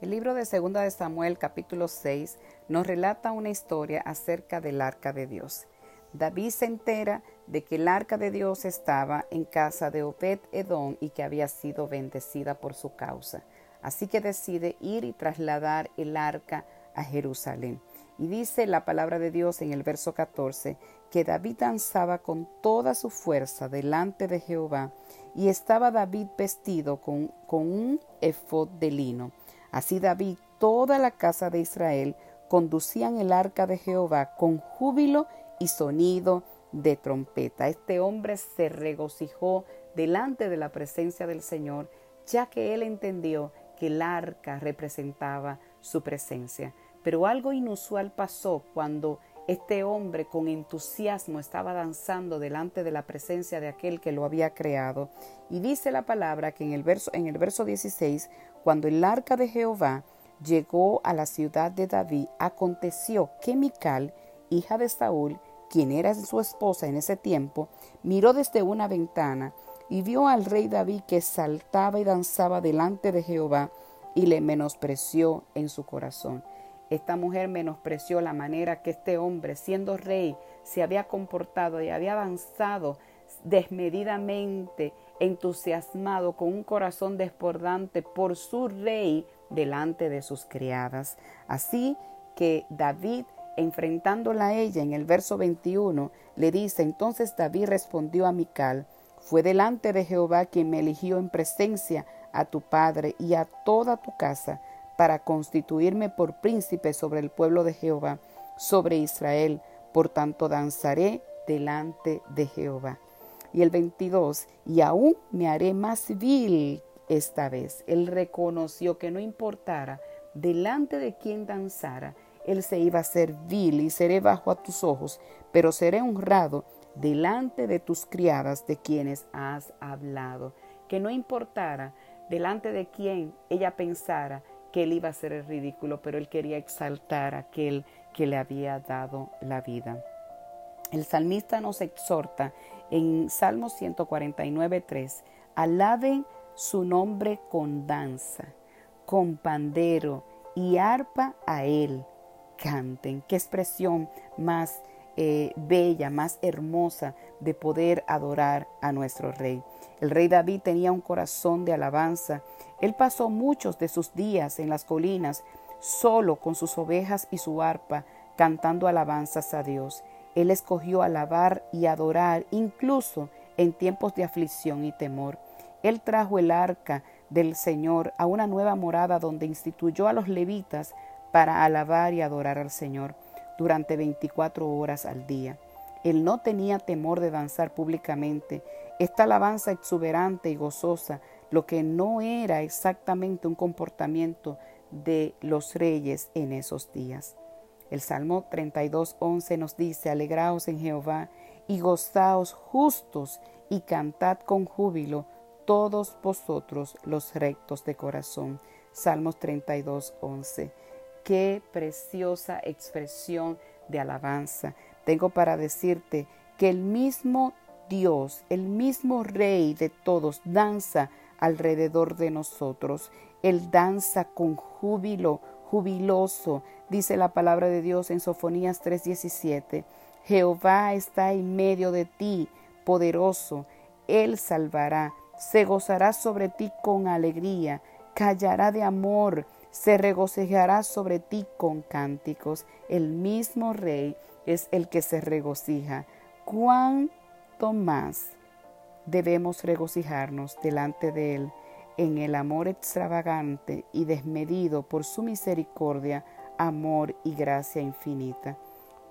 [0.00, 2.38] El libro de Segunda de Samuel capítulo 6
[2.68, 5.66] nos relata una historia acerca del arca de Dios.
[6.14, 10.96] David se entera de que el arca de Dios estaba en casa de Obed Edom
[11.00, 13.42] y que había sido bendecida por su causa.
[13.82, 16.64] Así que decide ir y trasladar el arca
[16.94, 17.78] a Jerusalén.
[18.18, 20.78] Y dice la palabra de Dios en el verso 14
[21.10, 24.94] que David danzaba con toda su fuerza delante de Jehová
[25.34, 29.32] y estaba David vestido con, con un efod de lino.
[29.70, 32.16] Así David, toda la casa de Israel,
[32.48, 35.26] conducían el arca de Jehová con júbilo
[35.58, 36.42] y sonido
[36.72, 37.68] de trompeta.
[37.68, 39.64] Este hombre se regocijó
[39.94, 41.90] delante de la presencia del Señor,
[42.26, 46.74] ya que él entendió que el arca representaba su presencia.
[47.02, 49.20] Pero algo inusual pasó cuando
[49.50, 54.54] este hombre con entusiasmo estaba danzando delante de la presencia de aquel que lo había
[54.54, 55.08] creado.
[55.48, 58.30] Y dice la palabra que en el verso, en el verso 16,
[58.62, 60.04] cuando el arca de Jehová
[60.40, 64.14] llegó a la ciudad de David, aconteció que Mical,
[64.50, 67.68] hija de Saúl, quien era su esposa en ese tiempo,
[68.04, 69.52] miró desde una ventana
[69.88, 73.72] y vio al rey David que saltaba y danzaba delante de Jehová
[74.14, 76.44] y le menospreció en su corazón.
[76.90, 82.12] Esta mujer menospreció la manera que este hombre, siendo rey, se había comportado y había
[82.12, 82.98] avanzado
[83.44, 91.16] desmedidamente, entusiasmado, con un corazón desbordante por su rey delante de sus criadas.
[91.46, 91.96] Así
[92.34, 93.24] que David
[93.56, 98.86] enfrentándola a ella en el verso 21, le dice, entonces David respondió a Mical,
[99.20, 103.98] fue delante de Jehová quien me eligió en presencia a tu padre y a toda
[103.98, 104.60] tu casa,
[105.00, 108.18] para constituirme por príncipe sobre el pueblo de Jehová,
[108.58, 109.62] sobre Israel,
[109.94, 112.98] por tanto danzaré delante de Jehová.
[113.54, 117.82] Y el 22, y aún me haré más vil esta vez.
[117.86, 120.02] Él reconoció que no importara
[120.34, 122.14] delante de quien danzara,
[122.44, 125.18] él se iba a ser vil y seré bajo a tus ojos,
[125.50, 130.52] pero seré honrado delante de tus criadas de quienes has hablado.
[130.88, 131.94] Que no importara
[132.28, 134.42] delante de quién ella pensara
[134.72, 138.36] que él iba a ser el ridículo, pero él quería exaltar a aquel que le
[138.36, 140.02] había dado la vida.
[140.92, 142.52] El salmista nos exhorta
[142.90, 145.22] en Salmo 149.3,
[145.54, 148.44] alaben su nombre con danza,
[149.06, 152.04] con pandero y arpa a él
[152.60, 153.22] canten.
[153.26, 154.82] Qué expresión más
[155.22, 159.62] eh, bella, más hermosa de poder adorar a nuestro rey.
[160.00, 162.40] El rey David tenía un corazón de alabanza.
[162.80, 165.44] Él pasó muchos de sus días en las colinas,
[165.78, 170.02] solo con sus ovejas y su arpa, cantando alabanzas a Dios.
[170.34, 173.28] Él escogió alabar y adorar incluso
[173.58, 175.38] en tiempos de aflicción y temor.
[175.82, 180.94] Él trajo el arca del Señor a una nueva morada donde instituyó a los levitas
[181.30, 183.14] para alabar y adorar al Señor
[183.60, 185.58] durante 24 horas al día.
[186.02, 188.62] Él no tenía temor de danzar públicamente.
[188.98, 194.56] Esta alabanza exuberante y gozosa, lo que no era exactamente un comportamiento
[194.90, 197.36] de los reyes en esos días.
[197.90, 201.28] El Salmo 32.11 nos dice, Alegraos en Jehová
[201.68, 205.26] y gozaos justos y cantad con júbilo
[205.66, 208.58] todos vosotros los rectos de corazón.
[208.92, 210.72] Salmos 32.11.
[211.30, 214.74] Qué preciosa expresión de alabanza.
[215.04, 216.26] Tengo para decirte
[216.58, 217.52] que el mismo
[217.88, 221.08] Dios, el mismo Rey de todos, danza
[221.38, 223.12] alrededor de nosotros.
[223.44, 229.84] Él danza con júbilo, jubiloso, dice la palabra de Dios en Sofonías 3:17.
[230.24, 232.48] Jehová está en medio de ti,
[232.84, 233.66] poderoso.
[234.08, 237.82] Él salvará, se gozará sobre ti con alegría,
[238.14, 242.66] callará de amor se regocijará sobre ti con cánticos.
[242.88, 244.16] El mismo Rey
[244.46, 246.06] es el que se regocija.
[246.44, 248.32] ¿Cuánto más
[249.06, 251.52] debemos regocijarnos delante de Él
[251.96, 256.24] en el amor extravagante y desmedido por su misericordia,
[256.58, 258.56] amor y gracia infinita?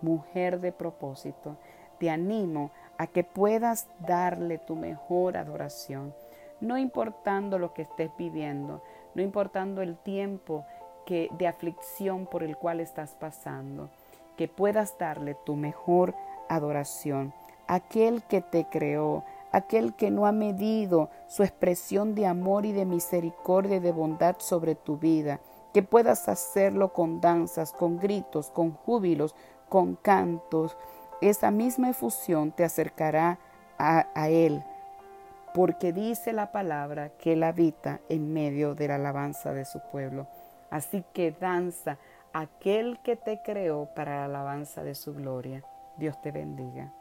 [0.01, 1.57] Mujer de propósito,
[1.99, 6.13] te animo a que puedas darle tu mejor adoración,
[6.61, 8.81] no importando lo que estés viviendo,
[9.15, 10.65] no importando el tiempo
[11.05, 13.89] que, de aflicción por el cual estás pasando,
[14.37, 16.15] que puedas darle tu mejor
[16.49, 17.33] adoración,
[17.67, 22.85] aquel que te creó, aquel que no ha medido su expresión de amor y de
[22.85, 25.39] misericordia y de bondad sobre tu vida,
[25.73, 29.35] que puedas hacerlo con danzas, con gritos, con júbilos,
[29.67, 30.77] con cantos.
[31.21, 33.39] Esa misma efusión te acercará
[33.77, 34.63] a, a Él,
[35.53, 40.27] porque dice la palabra que Él habita en medio de la alabanza de su pueblo.
[40.69, 41.97] Así que danza
[42.33, 45.63] aquel que te creó para la alabanza de su gloria.
[45.97, 46.93] Dios te bendiga.